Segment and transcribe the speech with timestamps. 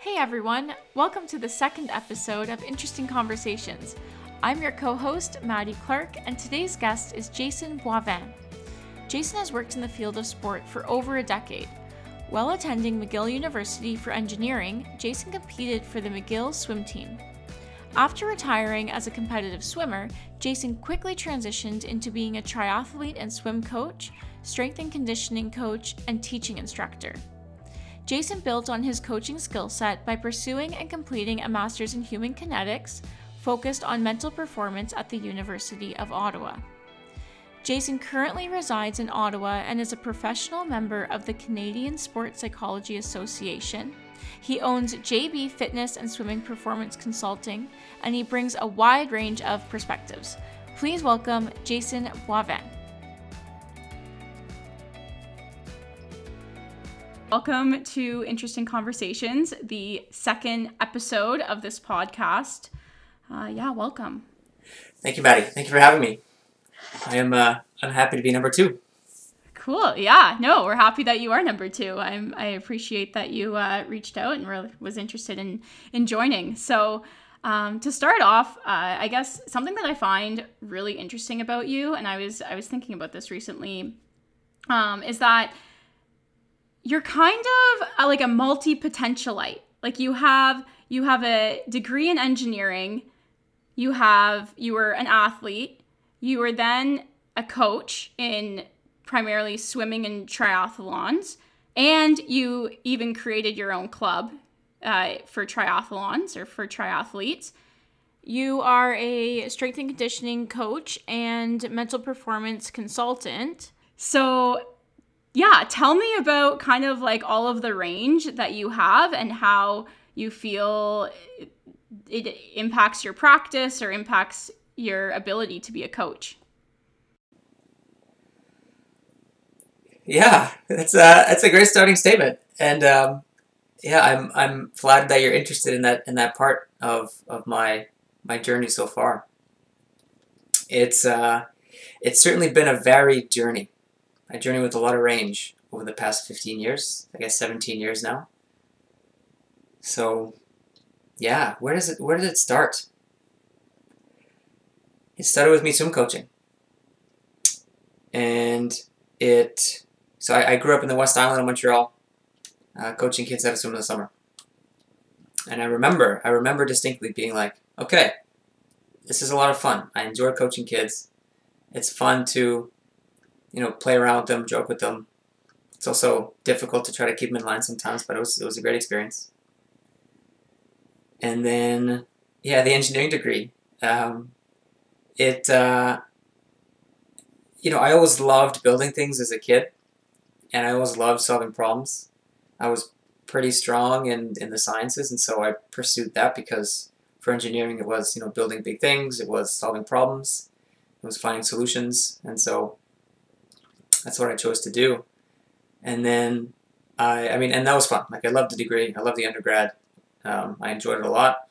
[0.00, 3.96] Hey everyone, welcome to the second episode of Interesting Conversations.
[4.44, 8.32] I'm your co host, Maddie Clark, and today's guest is Jason Boivin.
[9.08, 11.68] Jason has worked in the field of sport for over a decade.
[12.30, 17.18] While attending McGill University for engineering, Jason competed for the McGill swim team.
[17.96, 20.06] After retiring as a competitive swimmer,
[20.38, 24.12] Jason quickly transitioned into being a triathlete and swim coach,
[24.44, 27.14] strength and conditioning coach, and teaching instructor.
[28.08, 32.32] Jason built on his coaching skill set by pursuing and completing a master's in human
[32.32, 33.02] kinetics
[33.42, 36.56] focused on mental performance at the University of Ottawa.
[37.62, 42.96] Jason currently resides in Ottawa and is a professional member of the Canadian Sports Psychology
[42.96, 43.92] Association.
[44.40, 47.68] He owns JB Fitness and Swimming Performance Consulting,
[48.04, 50.38] and he brings a wide range of perspectives.
[50.78, 52.62] Please welcome Jason Boivin.
[57.30, 62.70] Welcome to Interesting Conversations, the second episode of this podcast.
[63.30, 64.22] Uh, yeah, welcome.
[65.02, 65.42] Thank you, Maddie.
[65.42, 66.20] Thank you for having me.
[67.04, 68.78] I am uh, I'm happy to be number two.
[69.52, 69.94] Cool.
[69.98, 70.38] Yeah.
[70.40, 71.98] No, we're happy that you are number two.
[71.98, 75.60] I'm I appreciate that you uh, reached out and really was interested in
[75.92, 76.56] in joining.
[76.56, 77.04] So.
[77.44, 81.94] Um, to start off, uh, I guess something that I find really interesting about you,
[81.94, 83.94] and I was I was thinking about this recently,
[84.68, 85.52] um, is that
[86.82, 87.44] you're kind
[87.80, 89.60] of a, like a multi potentialite.
[89.82, 93.02] Like you have you have a degree in engineering,
[93.74, 95.80] you have you were an athlete,
[96.20, 97.04] you were then
[97.36, 98.64] a coach in
[99.06, 101.36] primarily swimming and triathlons,
[101.76, 104.32] and you even created your own club
[104.82, 107.52] uh, for triathlons or for triathletes.
[108.22, 113.72] You are a strength and conditioning coach and mental performance consultant.
[113.96, 114.60] So
[115.38, 119.30] yeah, tell me about kind of like all of the range that you have and
[119.30, 119.86] how
[120.16, 121.10] you feel
[122.10, 126.38] it impacts your practice or impacts your ability to be a coach.
[130.04, 133.22] Yeah, that's a that's a great starting statement, and um,
[133.80, 137.86] yeah, I'm I'm flattered that you're interested in that in that part of of my
[138.24, 139.26] my journey so far.
[140.68, 141.44] It's uh,
[142.00, 143.70] it's certainly been a varied journey.
[144.30, 147.80] I journey with a lot of range over the past 15 years, I guess 17
[147.80, 148.28] years now.
[149.80, 150.34] So,
[151.18, 152.86] yeah, where does it where does it start?
[155.16, 156.28] It started with me swim coaching.
[158.12, 158.72] And
[159.18, 159.84] it
[160.18, 161.92] so I, I grew up in the West Island of Montreal,
[162.78, 164.10] uh, coaching kids how to swim in the summer.
[165.50, 168.12] And I remember, I remember distinctly being like, okay,
[169.06, 169.90] this is a lot of fun.
[169.94, 171.08] I enjoy coaching kids.
[171.72, 172.70] It's fun to
[173.52, 175.06] you know, play around with them, joke with them.
[175.74, 178.44] It's also difficult to try to keep them in line sometimes, but it was, it
[178.44, 179.30] was a great experience.
[181.20, 182.06] And then,
[182.42, 183.52] yeah, the engineering degree.
[183.82, 184.32] Um,
[185.16, 186.00] it, uh,
[187.60, 189.68] you know, I always loved building things as a kid,
[190.52, 192.10] and I always loved solving problems.
[192.58, 192.92] I was
[193.26, 197.86] pretty strong in, in the sciences, and so I pursued that because for engineering it
[197.86, 200.50] was, you know, building big things, it was solving problems,
[201.02, 202.77] it was finding solutions, and so
[204.04, 205.04] that's what I chose to do.
[205.82, 206.52] And then
[206.98, 208.04] I, I mean, and that was fun.
[208.10, 208.94] Like I loved the degree.
[208.96, 209.72] I loved the undergrad.
[210.24, 211.48] Um, I enjoyed it a lot.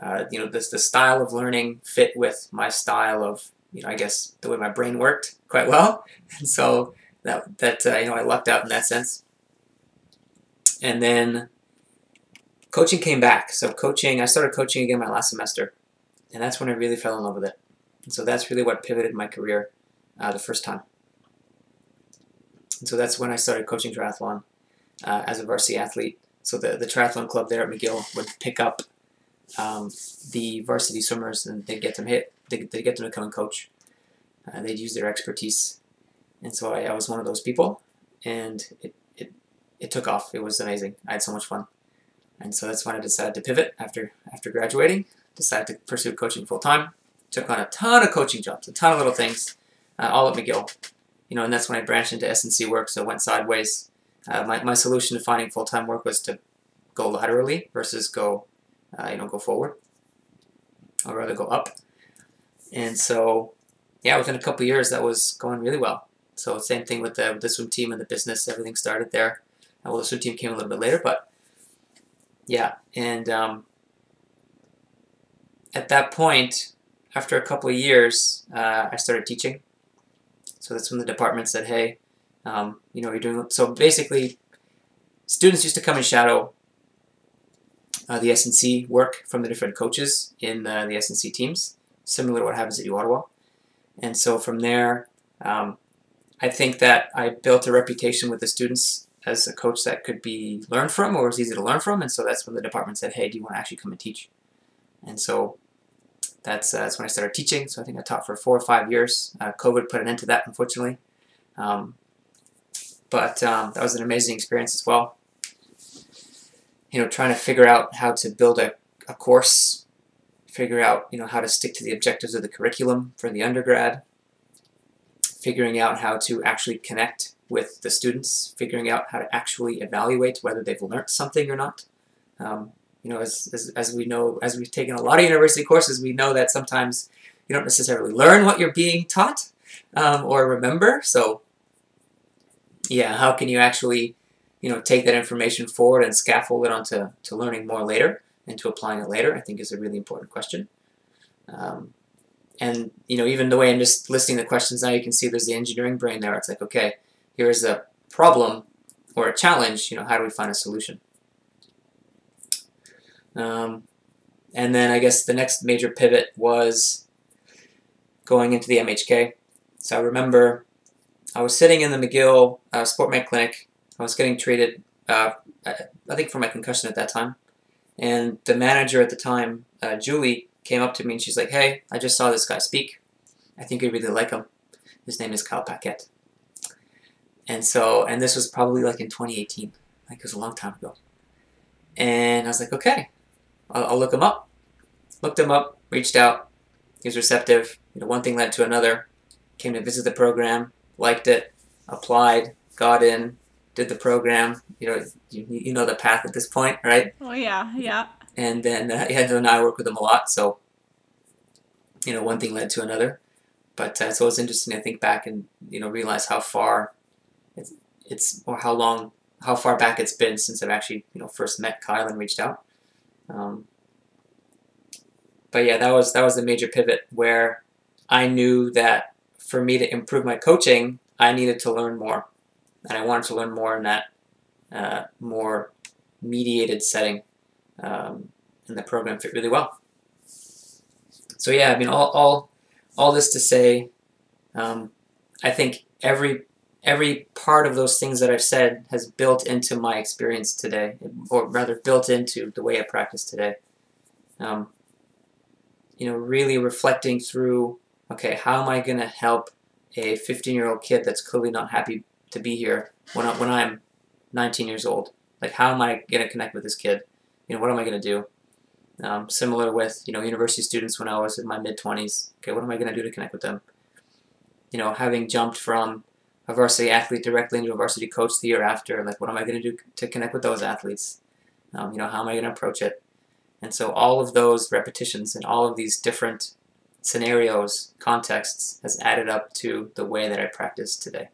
[0.00, 3.88] Uh, you know, this the style of learning fit with my style of, you know,
[3.88, 6.04] I guess the way my brain worked quite well.
[6.38, 9.24] And so that that uh, you know, I lucked out in that sense.
[10.82, 11.48] And then
[12.70, 13.50] coaching came back.
[13.50, 15.74] So coaching, I started coaching again my last semester,
[16.32, 17.58] and that's when I really fell in love with it.
[18.04, 19.70] And so that's really what pivoted my career
[20.18, 20.82] uh, the first time.
[22.80, 24.42] And so that's when I started coaching triathlon
[25.04, 26.18] uh, as a varsity athlete.
[26.42, 28.82] So the, the triathlon club there at McGill would pick up
[29.58, 29.90] um,
[30.32, 33.32] the varsity swimmers and they'd get them hit, they, they'd get them to come and
[33.32, 33.70] coach.
[34.50, 35.80] Uh, they'd use their expertise.
[36.42, 37.82] And so I, I was one of those people
[38.24, 39.32] and it, it,
[39.78, 40.34] it took off.
[40.34, 40.96] It was amazing.
[41.06, 41.66] I had so much fun.
[42.40, 45.04] And so that's when I decided to pivot after, after graduating,
[45.34, 46.90] decided to pursue coaching full time.
[47.30, 49.56] Took on a ton of coaching jobs, a ton of little things,
[49.98, 50.74] uh, all at McGill
[51.30, 53.88] you know, and that's when I branched into S&C work, so went sideways.
[54.28, 56.40] Uh, my, my solution to finding full-time work was to
[56.94, 58.44] go laterally versus go,
[58.98, 59.74] uh, you know, go forward.
[61.06, 61.70] I'd rather go up.
[62.72, 63.54] And so,
[64.02, 66.08] yeah, within a couple years, that was going really well.
[66.34, 68.48] So same thing with the, with the swim team and the business.
[68.48, 69.40] Everything started there.
[69.84, 71.30] Uh, well, the swim team came a little bit later, but
[72.46, 72.74] yeah.
[72.96, 73.66] And um,
[75.74, 76.72] at that point,
[77.14, 79.60] after a couple of years, uh, I started teaching.
[80.70, 81.98] So that's when the department said, hey,
[82.44, 84.38] um, you know, you're doing, so basically,
[85.26, 86.52] students used to come and shadow
[88.08, 92.44] uh, the S&C work from the different coaches in the, the S&C teams, similar to
[92.44, 93.22] what happens at U Ottawa.
[94.00, 95.08] And so from there,
[95.40, 95.76] um,
[96.40, 100.22] I think that I built a reputation with the students as a coach that could
[100.22, 102.00] be learned from or was easy to learn from.
[102.00, 103.98] And so that's when the department said, hey, do you want to actually come and
[103.98, 104.30] teach?
[105.04, 105.58] And so
[106.42, 107.68] that's, uh, that's when I started teaching.
[107.68, 109.36] So I think I taught for four or five years.
[109.40, 110.98] Uh, COVID put an end to that, unfortunately.
[111.56, 111.94] Um,
[113.10, 115.16] but um, that was an amazing experience as well.
[116.90, 118.74] You know, trying to figure out how to build a,
[119.08, 119.86] a course,
[120.46, 123.42] figure out, you know, how to stick to the objectives of the curriculum for the
[123.42, 124.02] undergrad,
[125.22, 130.38] figuring out how to actually connect with the students, figuring out how to actually evaluate
[130.42, 131.84] whether they've learned something or not.
[132.38, 135.64] Um, you know, as, as, as we know, as we've taken a lot of university
[135.64, 137.08] courses, we know that sometimes
[137.48, 139.50] you don't necessarily learn what you're being taught
[139.94, 141.00] um, or remember.
[141.02, 141.40] So,
[142.88, 144.14] yeah, how can you actually,
[144.60, 148.58] you know, take that information forward and scaffold it onto to learning more later and
[148.58, 149.34] to applying it later?
[149.34, 150.68] I think is a really important question.
[151.48, 151.94] Um,
[152.60, 155.28] and you know, even the way I'm just listing the questions now, you can see
[155.28, 156.34] there's the engineering brain there.
[156.34, 156.94] It's like, okay,
[157.36, 158.64] here's a problem
[159.16, 159.90] or a challenge.
[159.90, 161.00] You know, how do we find a solution?
[163.36, 163.84] Um,
[164.54, 167.06] and then I guess the next major pivot was
[168.24, 169.32] going into the MHK.
[169.78, 170.64] So I remember
[171.34, 173.68] I was sitting in the McGill uh, Med Clinic.
[173.98, 175.32] I was getting treated, uh,
[175.66, 177.36] I think, for my concussion at that time.
[177.98, 181.50] And the manager at the time, uh, Julie, came up to me and she's like,
[181.50, 183.00] hey, I just saw this guy speak.
[183.58, 184.46] I think you'd really like him.
[185.06, 186.06] His name is Kyle Paquette.
[187.46, 189.72] And so, and this was probably like in 2018.
[190.08, 190.94] Like it was a long time ago.
[191.96, 193.10] And I was like, okay,
[193.72, 194.48] I'll, I'll look him up.
[195.22, 196.48] Looked him up, reached out.
[197.02, 197.78] He was receptive.
[197.94, 199.08] You know, one thing led to another.
[199.58, 201.52] Came to visit the program, liked it,
[201.88, 203.36] applied, got in,
[203.74, 204.62] did the program.
[204.78, 207.14] You know, you, you know the path at this point, right?
[207.20, 208.06] Oh yeah, yeah.
[208.36, 210.58] And then uh, yeah, then I work with him a lot, so
[212.06, 213.20] you know, one thing led to another.
[213.76, 216.92] But uh, so it's interesting to think back and you know realize how far
[217.56, 217.72] it's,
[218.06, 219.12] it's or how long
[219.42, 222.40] how far back it's been since I've actually you know first met Kyle and reached
[222.40, 222.62] out.
[223.32, 223.66] Um,
[225.50, 227.64] but yeah, that was that was the major pivot where
[228.08, 232.28] I knew that for me to improve my coaching, I needed to learn more,
[232.88, 234.04] and I wanted to learn more in that
[234.72, 235.72] uh, more
[236.22, 237.22] mediated setting,
[237.82, 238.28] um,
[238.68, 239.78] and the program fit really well.
[240.24, 242.50] So yeah, I mean, all all
[242.96, 243.90] all this to say,
[244.54, 244.90] um,
[245.42, 246.42] I think every
[246.82, 250.96] every part of those things that I've said has built into my experience today,
[251.30, 253.56] or rather built into the way I practice today.
[254.38, 254.68] Um,
[255.98, 257.78] you know, really reflecting through,
[258.10, 259.50] okay, how am I going to help
[259.96, 263.80] a 15-year-old kid that's clearly not happy to be here when, I, when I'm
[264.32, 265.10] 19 years old?
[265.42, 267.02] Like, how am I going to connect with this kid?
[267.48, 268.26] You know, what am I going to do?
[269.04, 272.30] Um, similar with, you know, university students when I was in my mid-20s.
[272.38, 273.60] Okay, what am I going to do to connect with them?
[274.70, 276.04] You know, having jumped from
[276.50, 279.04] a varsity athlete directly into a varsity coach the year after.
[279.04, 281.20] Like, what am I going to do to connect with those athletes?
[281.74, 283.02] Um, you know, how am I going to approach it?
[283.62, 286.54] And so all of those repetitions and all of these different
[287.02, 291.28] scenarios, contexts, has added up to the way that I practice today.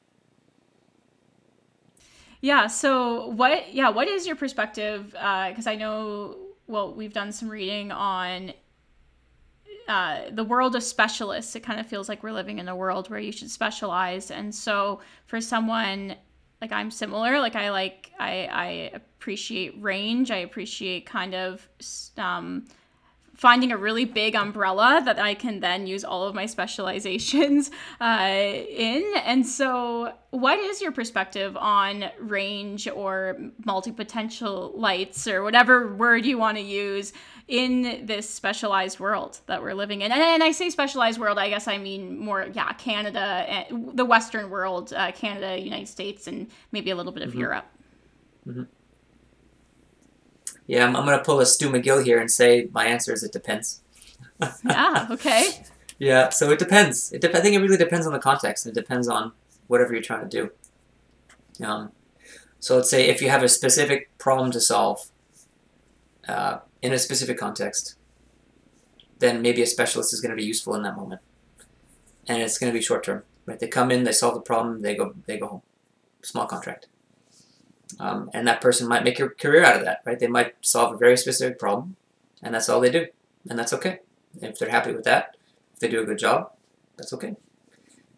[2.40, 2.66] Yeah.
[2.66, 3.72] So what?
[3.72, 3.88] Yeah.
[3.88, 5.06] What is your perspective?
[5.12, 6.36] Because uh, I know.
[6.68, 8.52] Well, we've done some reading on
[9.88, 13.08] uh, the world of specialists, it kind of feels like we're living in a world
[13.08, 14.30] where you should specialize.
[14.30, 16.16] And so for someone
[16.60, 20.30] like I'm similar, like I like I I appreciate range.
[20.30, 21.68] I appreciate kind of
[22.16, 22.66] um,
[23.36, 28.28] finding a really big umbrella that I can then use all of my specializations uh,
[28.30, 29.04] in.
[29.24, 36.38] And so, what is your perspective on range or multi potentialites or whatever word you
[36.38, 37.12] want to use
[37.48, 40.12] in this specialized world that we're living in?
[40.12, 44.04] And, and I say specialized world, I guess I mean more, yeah, Canada, eh, the
[44.04, 47.40] Western world, uh, Canada, United States, and maybe a little bit of mm-hmm.
[47.40, 47.66] Europe.
[48.46, 48.62] Mm-hmm.
[50.66, 53.22] Yeah, I'm, I'm going to pull a Stu McGill here and say my answer is
[53.22, 53.82] it depends.
[54.64, 55.64] yeah, okay.
[55.98, 57.12] yeah, so it depends.
[57.12, 58.66] It de- I think it really depends on the context.
[58.66, 59.32] It depends on
[59.68, 60.50] whatever you're trying to
[61.58, 61.64] do.
[61.64, 61.92] Um,
[62.58, 65.10] so let's say if you have a specific problem to solve
[66.28, 67.96] uh, in a specific context,
[69.18, 71.20] then maybe a specialist is going to be useful in that moment,
[72.26, 73.22] and it's going to be short term.
[73.46, 73.58] Right?
[73.58, 75.62] They come in, they solve the problem, they go, they go home.
[76.22, 76.88] Small contract.
[78.00, 80.18] Um, and that person might make a career out of that, right?
[80.18, 81.96] They might solve a very specific problem,
[82.42, 83.06] and that's all they do,
[83.48, 84.00] and that's okay.
[84.42, 85.36] If they're happy with that,
[85.74, 86.50] if they do a good job,
[86.96, 87.36] that's okay.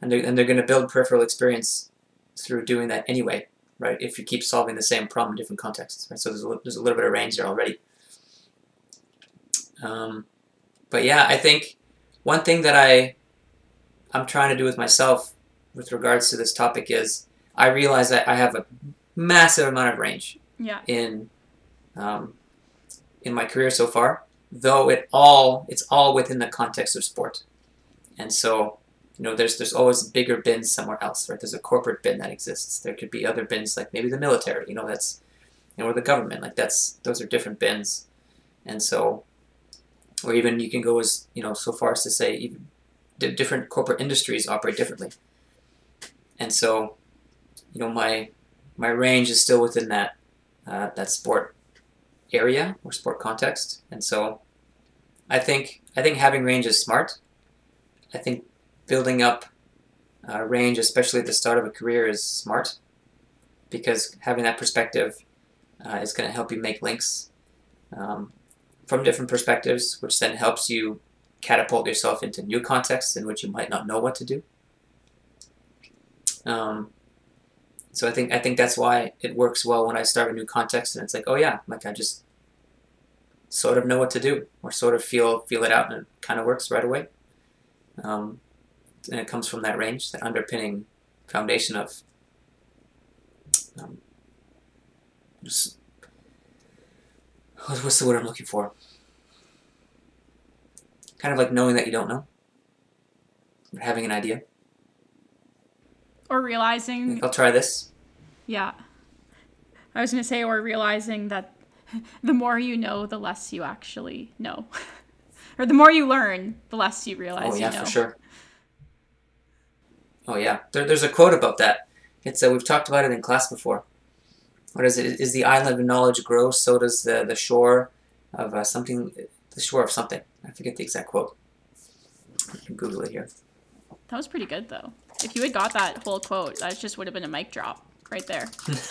[0.01, 1.91] And they're, and they're going to build peripheral experience
[2.39, 3.49] through doing that anyway,
[3.79, 3.99] right?
[4.01, 6.19] If you keep solving the same problem in different contexts, right?
[6.19, 7.79] So there's a, there's a little bit of range there already.
[9.83, 10.25] Um,
[10.91, 11.77] but yeah, I think
[12.23, 13.17] one thing that I
[14.13, 15.35] I'm trying to do with myself
[15.75, 18.65] with regards to this topic is I realize that I have a
[19.15, 20.81] massive amount of range Yeah.
[20.87, 21.31] in
[21.97, 22.35] um,
[23.23, 27.43] in my career so far, though it all it's all within the context of sport,
[28.19, 28.79] and so
[29.19, 31.39] you know there's there's always bigger bins somewhere else, right?
[31.41, 32.79] There's a corporate bin that exists.
[32.79, 35.21] There could be other bins like maybe the military, you know, that's
[35.77, 38.07] you know, or the government, like that's those are different bins,
[38.65, 39.25] and so
[40.25, 42.69] or even you can go as you know so far as to say even
[43.19, 45.11] di- different corporate industries operate differently,
[46.39, 46.97] and so
[47.73, 48.31] you know my
[48.77, 50.17] my range is still within that
[50.67, 51.55] uh, that sport
[52.33, 54.41] area or sport context, and so
[55.31, 57.19] I think I think having range is smart.
[58.15, 58.45] I think
[58.87, 59.45] building up
[60.29, 62.79] uh, range, especially at the start of a career, is smart
[63.71, 65.17] because having that perspective
[65.85, 67.31] uh, is going to help you make links
[67.97, 68.33] um,
[68.89, 71.01] from different perspectives, which then helps you
[71.43, 74.43] catapult yourself into new contexts in which you might not know what to do.
[76.47, 76.91] Um,
[77.93, 80.47] so I think I think that's why it works well when I start a new
[80.47, 82.25] context and it's like, oh yeah, like I just
[83.51, 86.07] sort of know what to do or sort of feel feel it out and it
[86.23, 87.09] kind of works right away.
[88.03, 88.41] Um,
[89.11, 90.87] and it comes from that range, that underpinning
[91.27, 91.93] foundation of
[93.79, 93.99] um,
[95.45, 95.77] just
[97.67, 98.73] what's the word I'm looking for?
[101.19, 102.27] Kind of like knowing that you don't know,
[103.75, 104.43] or having an idea.
[106.31, 107.91] Or realizing Like, I'll try this.
[108.47, 108.73] Yeah.
[109.95, 111.57] I was going to say, or realizing that
[112.23, 114.67] the more you know, the less you actually know.
[115.59, 117.85] or the more you learn, the less you realize Oh yeah, you know.
[117.85, 118.17] for sure.
[120.27, 121.89] Oh yeah, there, there's a quote about that.
[122.23, 123.85] It's uh, we've talked about it in class before.
[124.75, 125.19] What is it?
[125.19, 126.51] Is the island of knowledge grow?
[126.51, 127.91] So does the the shore
[128.35, 129.13] of uh, something.
[129.55, 130.21] The shore of something.
[130.49, 131.37] I forget the exact quote.
[132.75, 133.29] Google it here.
[134.09, 134.93] That was pretty good, though.
[135.23, 137.85] If you had got that whole quote, that just would have been a mic drop
[138.11, 138.49] right there.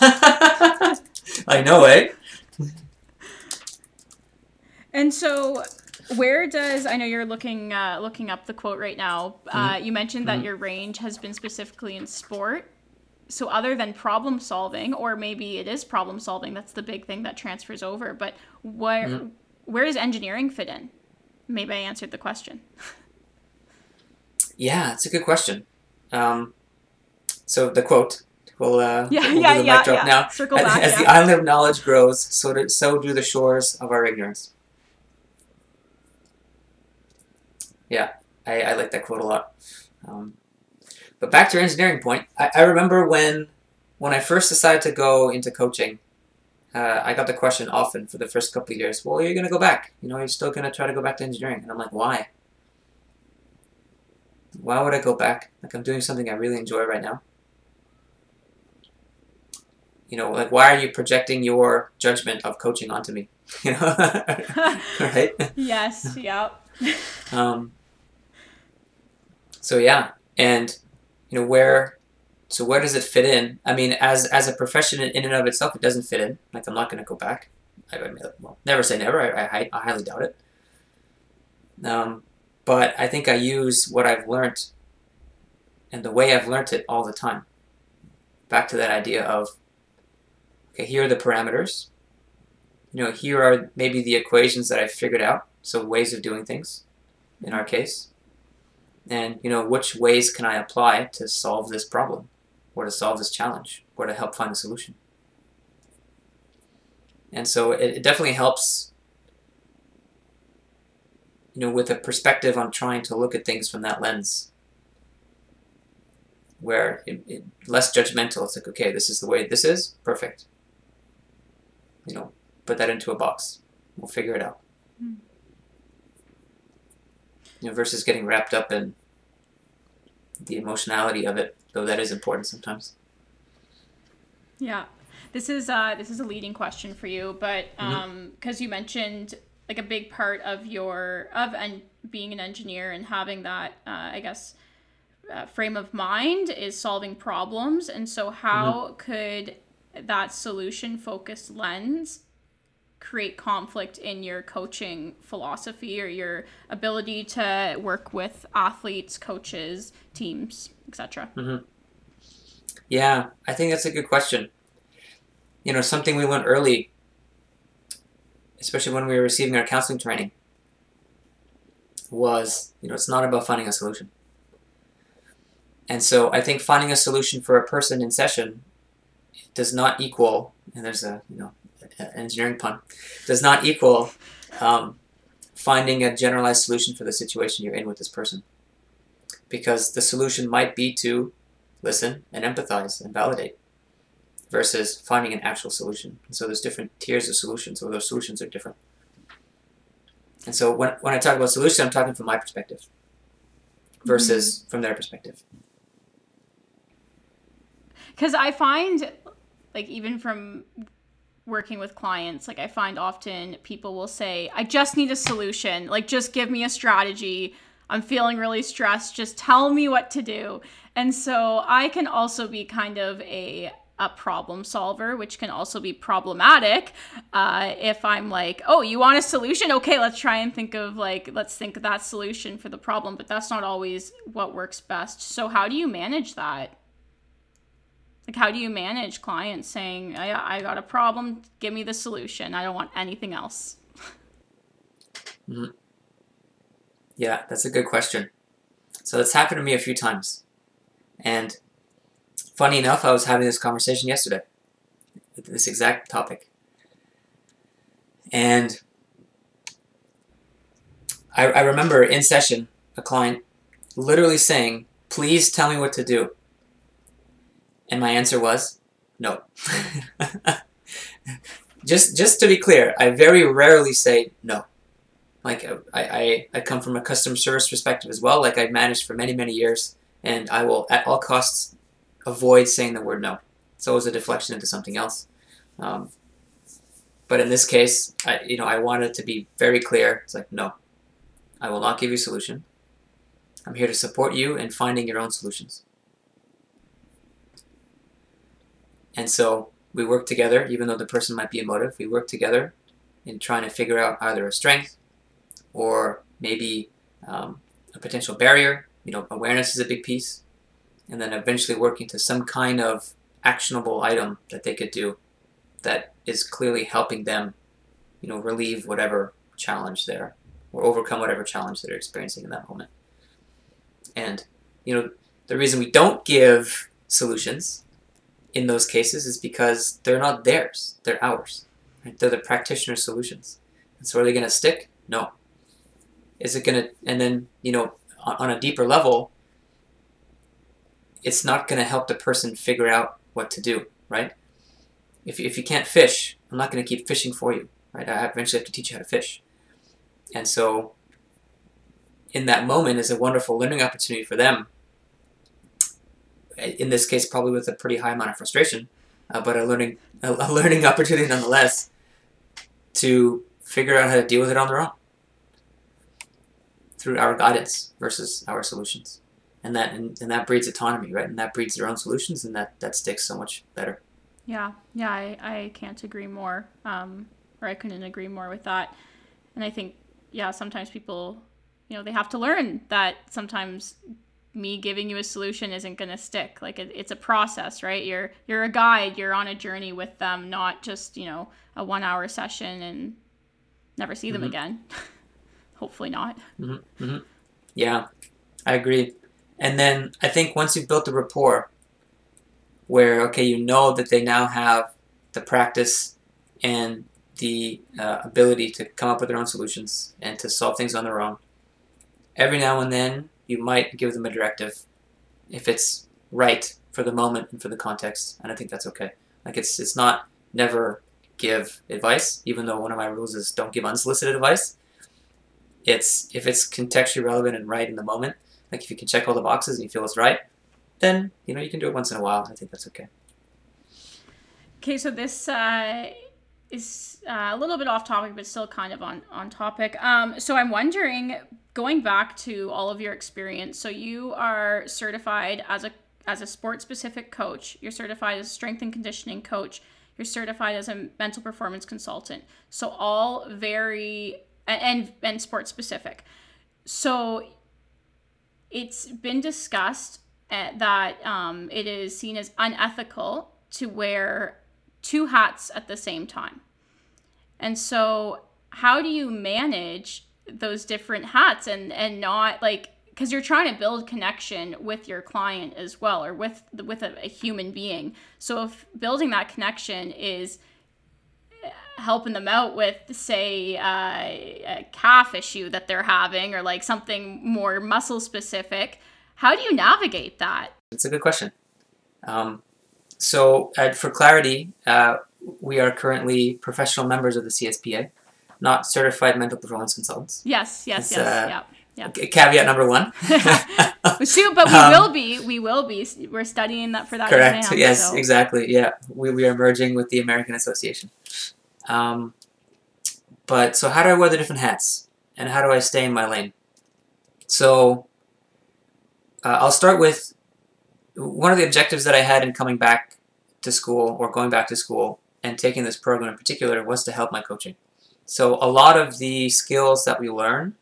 [1.48, 2.10] I know, eh?
[4.92, 5.64] And so,
[6.16, 9.36] where does I know you're looking uh, looking up the quote right now?
[9.48, 10.44] Uh, you mentioned that Mhm.
[10.44, 12.70] your range has been specifically in sport.
[13.28, 17.22] So, other than problem solving, or maybe it is problem solving, that's the big thing
[17.24, 18.14] that transfers over.
[18.14, 19.30] But where Mhm.
[19.66, 20.90] where does engineering fit in?
[21.48, 22.60] Maybe I answered the question.
[24.60, 25.66] Yeah, it's a good question.
[26.10, 26.52] Um,
[27.46, 28.22] so the quote.
[28.58, 30.02] We'll, uh, Yeah, we'll yeah, the yeah, yeah.
[30.02, 30.28] now.
[30.30, 30.82] Circle As, back.
[30.82, 30.98] as yeah.
[30.98, 34.52] the island of knowledge grows, so do, so do the shores of our ignorance.
[37.88, 38.14] Yeah,
[38.44, 39.52] I, I like that quote a lot.
[40.06, 40.34] Um,
[41.20, 43.46] but back to your engineering point, I, I remember when
[43.98, 46.00] when I first decided to go into coaching,
[46.78, 49.04] uh, I got the question often for the first couple of years.
[49.04, 49.94] Well, are you're gonna go back.
[50.00, 52.28] You know, you're still gonna try to go back to engineering, and I'm like, why?
[54.60, 55.50] Why would I go back?
[55.62, 57.22] Like I'm doing something I really enjoy right now.
[60.08, 63.28] You know, like why are you projecting your judgment of coaching onto me?
[63.64, 63.94] You know,
[65.00, 65.32] right?
[65.56, 66.16] yes.
[66.16, 66.52] Yep.
[67.32, 67.72] Um,
[69.60, 70.74] so yeah, and
[71.28, 71.97] you know where,
[72.48, 73.60] so where does it fit in?
[73.64, 76.38] I mean, as as a profession in and of itself, it doesn't fit in.
[76.52, 77.50] Like I'm not going to go back.
[77.92, 79.20] I, I well, never say never.
[79.20, 80.36] I, I, I highly doubt it.
[81.84, 82.22] Um,
[82.64, 84.66] but I think I use what I've learned
[85.92, 87.44] and the way I've learned it all the time.
[88.48, 89.50] Back to that idea of,
[90.72, 91.88] okay, here are the parameters.
[92.92, 95.46] You know, here are maybe the equations that I figured out.
[95.60, 96.84] So ways of doing things
[97.42, 98.08] in our case.
[99.08, 102.28] And, you know, which ways can I apply to solve this problem
[102.78, 104.94] or to solve this challenge or to help find a solution?
[107.32, 108.92] And so it, it definitely helps,
[111.54, 114.52] you know, with a perspective on trying to look at things from that lens
[116.60, 118.44] where it, it less judgmental.
[118.44, 120.44] It's like, okay, this is the way this is, perfect.
[122.06, 122.32] You know,
[122.64, 123.58] put that into a box.
[123.96, 124.60] We'll figure it out.
[125.00, 125.14] Hmm.
[127.60, 128.94] You know, versus getting wrapped up in
[130.44, 132.94] the emotionality of it, though that is important sometimes.
[134.58, 134.84] Yeah.
[135.32, 139.34] This is uh this is a leading question for you, but um because you mentioned
[139.68, 144.10] like a big part of your of and being an engineer and having that uh,
[144.12, 144.54] I guess
[145.32, 149.56] uh, frame of mind is solving problems, and so how could
[149.94, 152.20] that solution focused lens
[153.00, 160.70] create conflict in your coaching philosophy or your ability to work with athletes, coaches, teams,
[160.88, 161.30] etc.
[161.36, 161.64] Mm-hmm.
[162.88, 164.50] Yeah, I think that's a good question.
[165.62, 166.90] You know, something we learned early,
[168.60, 170.32] especially when we were receiving our counseling training,
[172.10, 174.10] was, you know, it's not about finding a solution.
[175.88, 178.62] And so I think finding a solution for a person in session
[179.54, 181.52] does not equal, and there's a, you know,
[181.98, 182.80] engineering pun,
[183.26, 184.10] does not equal
[184.60, 184.98] um,
[185.54, 188.42] finding a generalized solution for the situation you're in with this person.
[189.48, 191.32] Because the solution might be to
[191.82, 193.56] listen and empathize and validate
[194.50, 196.18] versus finding an actual solution.
[196.26, 198.76] And so there's different tiers of solutions, or those solutions are different.
[200.46, 202.86] And so when, when I talk about solution, I'm talking from my perspective
[204.04, 204.70] versus mm-hmm.
[204.70, 205.42] from their perspective.
[208.10, 209.12] Because I find,
[209.74, 210.64] like, even from
[211.48, 215.86] working with clients, like, I find often people will say, I just need a solution.
[215.86, 217.54] Like, just give me a strategy.
[217.90, 219.16] I'm feeling really stressed.
[219.16, 220.60] Just tell me what to do.
[220.94, 225.80] And so I can also be kind of a a problem solver, which can also
[225.80, 226.92] be problematic.
[227.32, 229.72] Uh, if I'm like, oh, you want a solution?
[229.72, 233.16] Okay, let's try and think of like, let's think of that solution for the problem,
[233.16, 235.20] but that's not always what works best.
[235.20, 236.76] So, how do you manage that?
[238.28, 241.94] Like, how do you manage clients saying, I, I got a problem, give me the
[241.94, 242.54] solution.
[242.54, 243.78] I don't want anything else.
[245.48, 245.72] mm-hmm.
[247.16, 248.30] Yeah, that's a good question.
[249.02, 250.44] So, that's happened to me a few times.
[251.18, 251.56] And
[252.58, 254.40] Funny enough, I was having this conversation yesterday,
[255.36, 256.50] this exact topic.
[258.32, 258.80] And
[261.36, 262.66] I, I remember in session
[262.96, 263.44] a client
[263.94, 266.34] literally saying, Please tell me what to do.
[267.90, 268.80] And my answer was,
[269.18, 269.42] No.
[271.86, 274.64] just just to be clear, I very rarely say no.
[275.44, 278.40] Like I, I, I come from a customer service perspective as well.
[278.40, 281.76] Like I've managed for many, many years and I will at all costs
[282.26, 283.38] avoid saying the word no.
[283.76, 285.28] It's always a deflection into something else.
[285.78, 286.10] Um,
[287.28, 290.22] but in this case, I, you know, I wanted to be very clear.
[290.24, 290.74] It's like, no,
[291.60, 292.64] I will not give you a solution.
[293.66, 295.84] I'm here to support you in finding your own solutions.
[299.18, 302.72] And so we work together, even though the person might be emotive, we work together
[303.26, 304.96] in trying to figure out either a strength
[305.72, 306.90] or maybe
[307.26, 307.60] um,
[307.96, 308.86] a potential barrier.
[309.02, 310.44] You know, awareness is a big piece
[311.10, 315.18] and then eventually working to some kind of actionable item that they could do
[315.82, 317.54] that is clearly helping them,
[318.20, 320.36] you know, relieve whatever challenge there
[320.70, 322.90] or overcome whatever challenge they're experiencing in that moment.
[324.14, 324.46] And,
[324.84, 325.10] you know,
[325.48, 327.84] the reason we don't give solutions
[328.54, 331.66] in those cases is because they're not theirs, they're ours.
[332.04, 332.18] Right?
[332.18, 333.58] They're the practitioner's solutions.
[333.98, 334.88] And so are they going to stick?
[335.08, 335.32] No.
[336.38, 339.30] Is it going to, and then, you know, on, on a deeper level,
[341.22, 344.32] it's not going to help the person figure out what to do, right?
[345.26, 348.08] If, if you can't fish, I'm not going to keep fishing for you, right?
[348.08, 349.42] I eventually have to teach you how to fish.
[350.34, 350.92] And so,
[352.32, 354.66] in that moment, is a wonderful learning opportunity for them.
[356.58, 358.88] In this case, probably with a pretty high amount of frustration,
[359.30, 361.90] uh, but a learning a, learning opportunity nonetheless
[362.94, 364.90] to figure out how to deal with it on their own
[366.98, 369.20] through our guidance versus our solutions.
[369.62, 371.28] And that and, and that breeds autonomy right?
[371.28, 374.00] And that breeds their own solutions and that that sticks so much better.
[374.46, 374.72] Yeah.
[374.94, 377.26] Yeah i, I can't agree more um,
[377.60, 378.94] or i couldn't agree more with that.
[379.54, 379.94] And i think
[380.30, 381.42] yeah sometimes people
[381.88, 383.94] you know they have to learn that sometimes
[384.54, 388.04] me giving you a solution isn't going to stick like it, it's a process right
[388.04, 391.84] you're you're a guide you're on a journey with them not just you know a
[391.84, 393.14] one hour session and
[393.98, 394.48] never see them mm-hmm.
[394.48, 394.80] again
[395.74, 397.04] hopefully not mm-hmm.
[397.04, 397.18] Mm-hmm.
[397.74, 398.06] yeah
[398.66, 399.14] i agree
[399.58, 401.70] and then I think once you've built the rapport,
[402.86, 404.92] where okay, you know that they now have
[405.32, 406.16] the practice
[406.62, 407.04] and
[407.36, 411.04] the uh, ability to come up with their own solutions and to solve things on
[411.04, 411.36] their own.
[412.36, 414.84] Every now and then, you might give them a directive
[415.50, 419.12] if it's right for the moment and for the context, and I think that's okay.
[419.44, 421.02] Like it's it's not never
[421.38, 424.76] give advice, even though one of my rules is don't give unsolicited advice.
[425.84, 428.36] It's if it's contextually relevant and right in the moment,
[428.70, 430.40] like if you can check all the boxes and you feel it's right,
[430.98, 432.46] then you know you can do it once in a while.
[432.50, 433.08] I think that's okay.
[434.78, 436.10] Okay, so this uh,
[436.70, 439.96] is uh, a little bit off topic, but still kind of on on topic.
[440.02, 441.36] Um, so I'm wondering,
[441.78, 445.92] going back to all of your experience, so you are certified as a
[446.26, 447.78] as a sport specific coach.
[447.80, 449.80] You're certified as a strength and conditioning coach.
[450.16, 452.42] You're certified as a mental performance consultant.
[452.68, 456.24] So all very and and sport specific.
[456.84, 457.44] So
[458.72, 460.18] it's been discussed
[460.50, 464.58] uh, that um, it is seen as unethical to wear
[465.00, 466.60] two hats at the same time.
[467.60, 473.42] And so, how do you manage those different hats and and not like because you're
[473.42, 477.72] trying to build connection with your client as well or with with a, a human
[477.72, 478.14] being.
[478.38, 480.58] So if building that connection is
[481.96, 487.40] helping them out with say uh, a calf issue that they're having or like something
[487.44, 489.00] more muscle specific
[489.34, 490.70] how do you navigate that?
[490.90, 491.52] It's a good question.
[492.24, 492.60] Um,
[493.18, 495.16] so uh, for clarity uh,
[495.60, 498.10] we are currently professional members of the cspa
[498.60, 501.62] not certified mental performance consultants yes yes it's, yes uh, yeah
[501.98, 502.10] yeah.
[502.10, 503.12] Caveat number one.
[504.24, 505.40] Shoot, but we um, will be.
[505.40, 506.06] We will be.
[506.30, 507.28] We're studying that for that.
[507.28, 507.64] Correct.
[507.64, 508.16] Exam, yes, so.
[508.16, 508.70] exactly.
[508.70, 511.10] Yeah, we, we are merging with the American Association.
[511.88, 512.34] Um,
[513.46, 516.12] but so how do I wear the different hats, and how do I stay in
[516.12, 516.52] my lane?
[517.48, 518.06] So
[519.44, 520.34] uh, I'll start with
[521.16, 523.16] one of the objectives that I had in coming back
[523.62, 527.12] to school or going back to school and taking this program in particular was to
[527.12, 527.74] help my coaching.
[528.28, 530.74] So a lot of the skills that we learn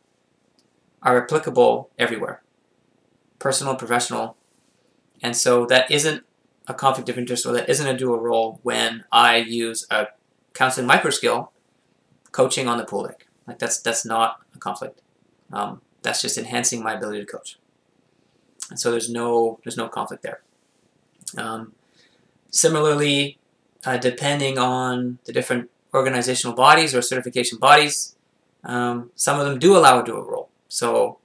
[1.01, 2.41] are applicable everywhere,
[3.39, 4.35] personal, professional.
[5.23, 6.25] And so that isn't
[6.67, 10.07] a conflict of interest or that isn't a dual role when I use a
[10.53, 11.53] counseling micro skill
[12.33, 13.27] coaching on the pool deck.
[13.47, 15.01] Like that's that's not a conflict.
[15.53, 17.57] Um, that's just enhancing my ability to coach.
[18.69, 20.41] And so there's no there's no conflict there.
[21.37, 21.71] Um,
[22.51, 23.39] similarly,
[23.85, 28.15] uh, depending on the different organizational bodies or certification bodies,
[28.63, 30.49] um, some of them do allow a dual role.
[30.67, 31.19] So,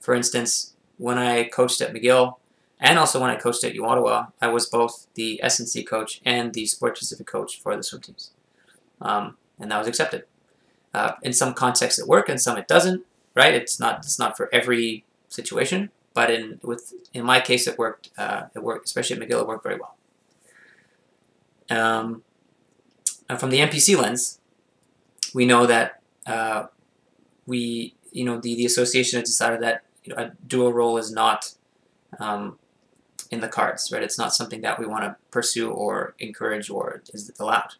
[0.00, 2.36] for instance, when I coached at McGill,
[2.80, 6.66] and also when I coached at UOttawa, I was both the S&C coach and the
[6.66, 8.30] sport-specific coach for the swim teams.
[9.00, 10.24] Um, and that was accepted.
[10.94, 13.04] Uh, in some contexts it worked, in some it doesn't,
[13.34, 13.54] right?
[13.54, 18.10] It's not, it's not for every situation, but in, with, in my case it worked,
[18.16, 19.94] uh, it worked, especially at McGill, it worked very well.
[21.70, 22.22] Um,
[23.36, 24.40] from the MPC lens,
[25.34, 26.66] we know that uh,
[27.46, 31.12] we you know the, the association has decided that you know, a dual role is
[31.12, 31.54] not
[32.18, 32.58] um,
[33.30, 34.02] in the cards, right?
[34.02, 37.74] It's not something that we want to pursue or encourage or is allowed,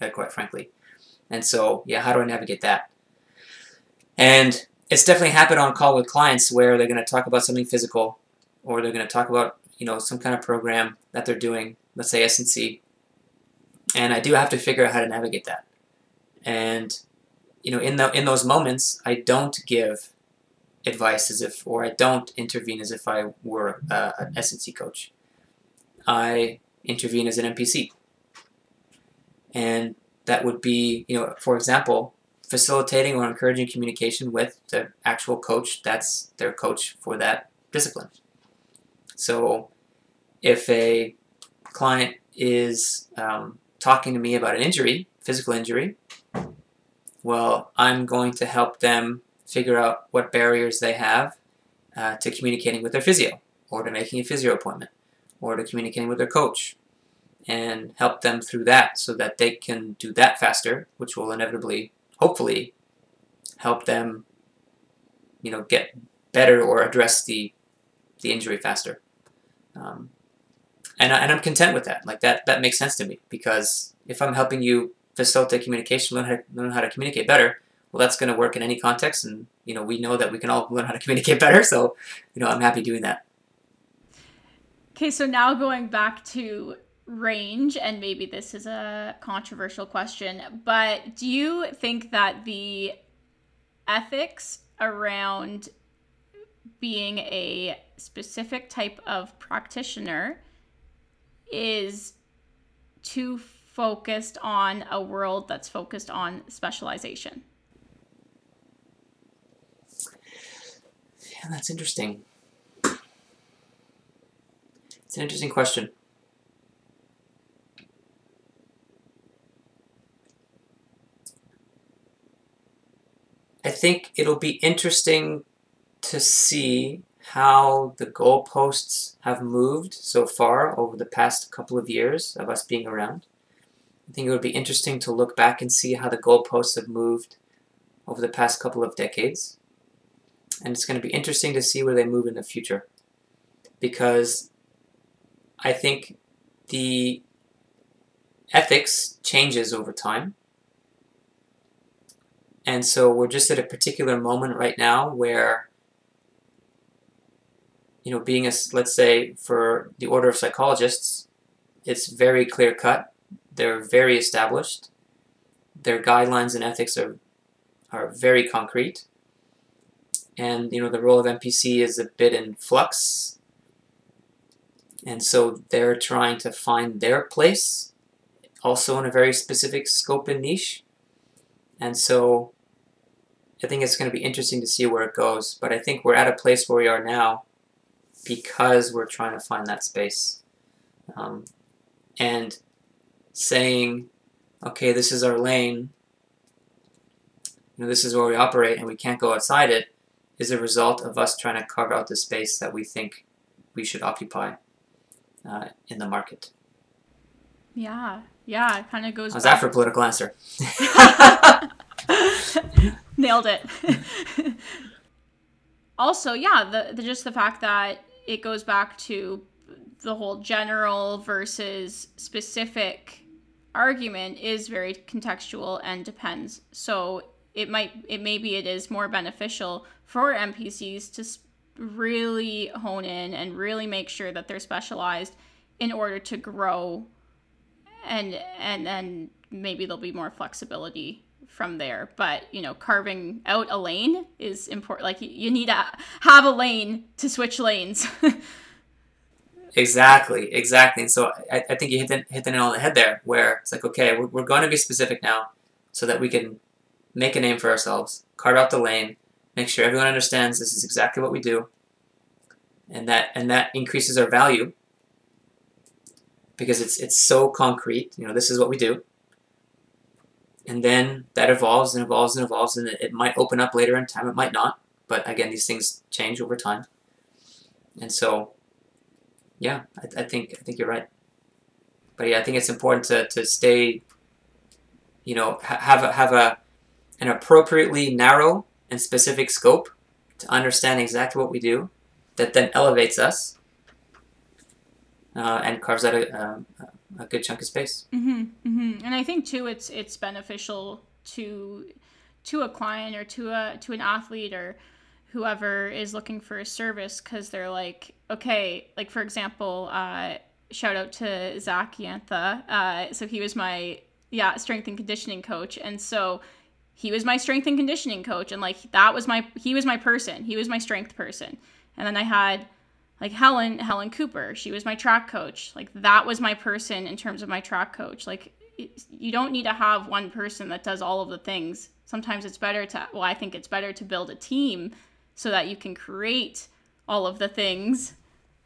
[0.00, 0.70] uh, quite frankly.
[1.30, 2.90] And so, yeah, how do I navigate that?
[4.16, 7.66] And it's definitely happened on call with clients where they're going to talk about something
[7.66, 8.18] physical
[8.64, 11.76] or they're going to talk about, you know, some kind of program that they're doing,
[11.94, 12.80] let's say S&C.
[13.94, 15.64] And I do have to figure out how to navigate that.
[16.44, 16.98] And
[17.62, 20.10] you know, in the in those moments, I don't give
[20.86, 25.12] advice as if, or I don't intervene as if I were uh, an S&C coach.
[26.06, 27.90] I intervene as an MPC,
[29.52, 32.14] and that would be, you know, for example,
[32.48, 38.08] facilitating or encouraging communication with the actual coach that's their coach for that discipline.
[39.16, 39.68] So,
[40.40, 41.14] if a
[41.64, 45.96] client is um, talking to me about an injury, physical injury,
[47.22, 51.36] well, I'm going to help them figure out what barriers they have
[51.96, 54.90] uh, to communicating with their physio, or to making a physio appointment,
[55.40, 56.76] or to communicating with their coach,
[57.46, 61.92] and help them through that so that they can do that faster, which will inevitably,
[62.18, 62.74] hopefully,
[63.58, 64.24] help them,
[65.42, 65.96] you know, get
[66.32, 67.52] better or address the
[68.20, 69.00] the injury faster.
[69.76, 70.10] Um,
[70.98, 72.06] and, I, and I'm content with that.
[72.06, 76.26] Like that, that makes sense to me because if I'm helping you facilitate communication, learn
[76.26, 77.60] how to, learn how to communicate better,
[77.92, 79.24] well, that's going to work in any context.
[79.24, 81.62] And, you know, we know that we can all learn how to communicate better.
[81.62, 81.96] So,
[82.34, 83.24] you know, I'm happy doing that.
[84.92, 91.16] Okay, so now going back to range, and maybe this is a controversial question, but
[91.16, 92.92] do you think that the
[93.86, 95.68] ethics around
[96.80, 100.40] being a specific type of practitioner
[101.50, 102.14] is
[103.02, 107.42] too focused on a world that's focused on specialization?
[111.30, 112.22] Yeah, that's interesting.
[115.06, 115.90] It's an interesting question.
[123.64, 125.44] I think it'll be interesting
[126.02, 132.36] to see how the goalposts have moved so far over the past couple of years
[132.36, 133.26] of us being around.
[134.08, 136.88] I think it would be interesting to look back and see how the goalposts have
[136.88, 137.36] moved
[138.06, 139.58] over the past couple of decades.
[140.64, 142.88] And it's going to be interesting to see where they move in the future.
[143.78, 144.50] Because
[145.60, 146.16] I think
[146.68, 147.22] the
[148.54, 150.34] ethics changes over time.
[152.64, 155.67] And so we're just at a particular moment right now where,
[158.04, 161.28] you know, being a, let's say, for the order of psychologists,
[161.84, 163.12] it's very clear cut
[163.58, 164.88] they're very established.
[165.74, 167.18] Their guidelines and ethics are,
[167.90, 169.04] are very concrete.
[170.38, 173.38] and you know the role of MPC is a bit in flux,
[175.04, 177.92] and so they're trying to find their place,
[178.62, 180.84] also in a very specific scope and niche,
[181.80, 182.52] and so
[183.62, 185.58] I think it's going to be interesting to see where it goes.
[185.60, 187.42] But I think we're at a place where we are now
[188.28, 190.42] because we're trying to find that space,
[191.16, 191.44] um,
[192.20, 192.58] and
[193.32, 194.10] saying,
[194.62, 195.90] okay, this is our lane.
[197.76, 199.92] You know, this is where we operate, and we can't go outside it
[200.38, 203.24] is a result of us trying to carve out the space that we think
[203.74, 204.54] we should occupy
[205.48, 206.50] uh, in the market.
[207.74, 209.32] Yeah, yeah, it kind of goes.
[209.32, 210.34] How's that for a political answer?
[213.16, 213.66] Nailed it.
[215.98, 219.42] also, yeah, the, the just the fact that it goes back to
[220.02, 223.22] the whole general versus specific
[223.74, 226.60] argument is very contextual and depends.
[226.70, 227.22] So
[227.54, 233.56] it might it maybe it is more beneficial for MPCs to really hone in and
[233.56, 235.34] really make sure that they're specialized
[235.80, 237.06] in order to grow
[238.06, 242.10] and and then maybe there'll be more flexibility from there.
[242.16, 245.86] But you know carving out a lane is important like you need to
[246.20, 248.06] have a lane to switch lanes.
[249.76, 251.02] Exactly exactly.
[251.02, 253.20] And so I, I think you hit the, hit the nail on the head there
[253.24, 255.50] where it's like okay we're, we're going to be specific now
[255.92, 256.58] so that we can
[257.14, 259.16] make a name for ourselves, carve out the lane,
[259.56, 261.68] make sure everyone understands this is exactly what we do,
[262.88, 264.72] and that and that increases our value
[266.56, 268.16] because it's it's so concrete.
[268.16, 269.04] You know, this is what we do,
[270.68, 274.06] and then that evolves and evolves and evolves, and it, might open up later in
[274.06, 274.28] time.
[274.28, 274.78] It might not,
[275.08, 276.84] but again, these things change over time,
[278.00, 278.52] and so
[279.58, 281.08] yeah, I, I think I think you're right.
[282.16, 284.02] But yeah, I think it's important to, to stay,
[285.24, 286.58] you know, ha have a, have a
[287.18, 289.88] an appropriately narrow and specific scope
[290.36, 291.88] to understand exactly what we do
[292.36, 293.58] that then elevates us
[295.34, 298.06] uh, and carves out a, a, a, good chunk of space.
[298.12, 299.04] Mm-hmm, mm-hmm.
[299.04, 301.02] And I think too, it's it's beneficial
[301.32, 301.86] to
[302.44, 304.76] to a client or to a to an athlete or
[305.32, 310.34] whoever is looking for a service because they're like, okay, like for example, uh,
[310.70, 312.68] shout out to Zach Yantha.
[312.68, 314.00] Uh, so he was my
[314.30, 316.40] yeah strength and conditioning coach, and so
[316.98, 319.96] he was my strength and conditioning coach and like that was my he was my
[319.96, 321.56] person he was my strength person
[321.96, 322.66] and then i had
[323.20, 325.72] like helen helen cooper she was my track coach.
[325.74, 328.26] Like that was my person in terms of my track coach.
[328.26, 328.52] Like
[329.10, 331.88] you don't need to have one person that does all of the things.
[332.06, 334.92] Sometimes it's better to well i think it's better to build a team
[335.34, 336.68] so that you can create
[337.06, 338.14] all of the things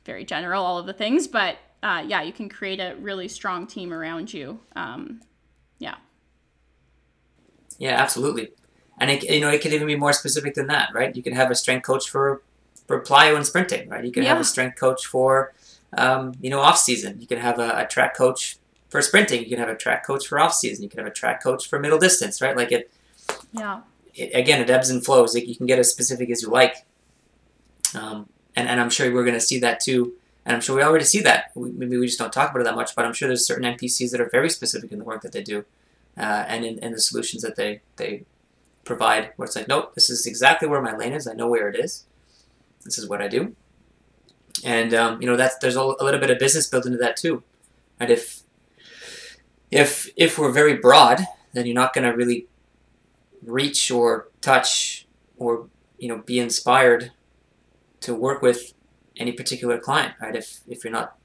[0.05, 3.67] very general all of the things but uh, yeah you can create a really strong
[3.67, 4.61] team around you.
[4.77, 5.21] Um,
[5.79, 5.97] yeah.
[7.79, 8.51] Yeah, absolutely.
[9.01, 11.15] And it, you know, it can even be more specific than that, right?
[11.17, 12.43] You can have a strength coach for
[12.87, 14.05] for plyo and sprinting, right?
[14.05, 14.31] You can yeah.
[14.31, 15.53] have a strength coach for
[15.97, 17.21] um, you know off season.
[17.21, 18.57] You can have a, a, track coach
[18.89, 19.43] for sprinting.
[19.43, 20.83] You can have a track coach for off season.
[20.83, 22.57] You can have a track coach for middle distance, right?
[22.57, 22.91] Like it.
[23.53, 23.81] Yeah.
[24.15, 25.35] It, again, it ebbs and flows.
[25.35, 26.85] Like you can get as specific as you like.
[27.95, 30.15] Um, and, and I'm sure we're going to see that too.
[30.45, 31.51] And I'm sure we already see that.
[31.55, 33.65] We, maybe we just don't talk about it that much, but I'm sure there's certain
[33.65, 35.65] MPCs that are very specific in the work that they do
[36.17, 38.25] uh, and in, in the solutions that they, they
[38.85, 41.27] provide where it's like, nope, this is exactly where my lane is.
[41.27, 42.05] I know where it is.
[42.85, 43.55] This is what I do.
[44.65, 47.43] And, um, you know, that's, there's a, little bit of business built into that too.
[47.99, 48.43] And if,
[49.71, 52.47] if, if we're very broad, then you're not going to really
[53.45, 55.69] reach or touch or,
[55.99, 57.13] you know, be inspired
[58.01, 58.75] to work with
[59.17, 60.37] any particular client, right?
[60.37, 61.17] If, if you're not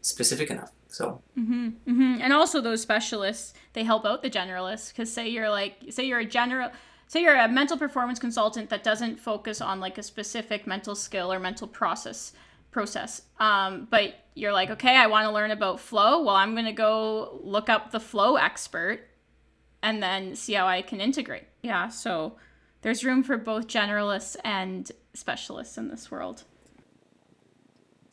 [0.00, 0.72] specific enough.
[0.88, 1.22] So.
[1.38, 2.18] Mm-hmm, mm-hmm.
[2.20, 6.20] And also those specialists, they help out the generalists because say you're like, say you're
[6.20, 6.70] a general,
[7.10, 11.32] say you're a mental performance consultant that doesn't focus on like a specific mental skill
[11.32, 12.32] or mental process
[12.70, 13.22] process.
[13.40, 16.22] Um, but you're like, okay, I want to learn about flow.
[16.22, 19.00] Well, I'm going to go look up the flow expert
[19.82, 21.48] and then see how I can integrate.
[21.62, 21.88] Yeah.
[21.88, 22.36] So
[22.82, 26.44] there's room for both generalists and specialists in this world.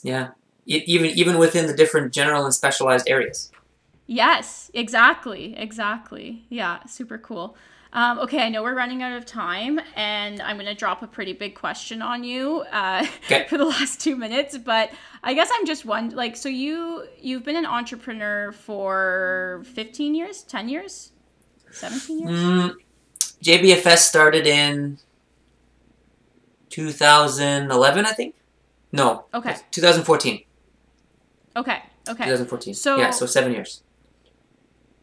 [0.02, 0.30] Yeah
[0.68, 3.52] even even within the different general and specialized areas.
[4.06, 6.46] Yes, exactly, exactly.
[6.50, 7.58] Yeah, super cool.
[7.94, 11.08] Um, okay, I know we're running out of time, and I'm going to drop a
[11.08, 13.46] pretty big question on you uh, okay.
[13.48, 14.58] for the last two minutes.
[14.58, 14.92] But
[15.24, 20.44] I guess I'm just one like so you you've been an entrepreneur for 15 years,
[20.44, 21.12] 10 years,
[21.72, 22.40] 17 years.
[22.40, 22.74] Mm,
[23.44, 24.98] JBFS started in
[26.70, 28.36] 2011, I think.
[28.92, 29.26] No.
[29.34, 29.56] Okay.
[29.72, 30.44] 2014.
[31.56, 31.82] Okay.
[32.10, 32.24] Okay.
[32.24, 32.74] 2014.
[32.74, 33.84] So yeah, so seven years.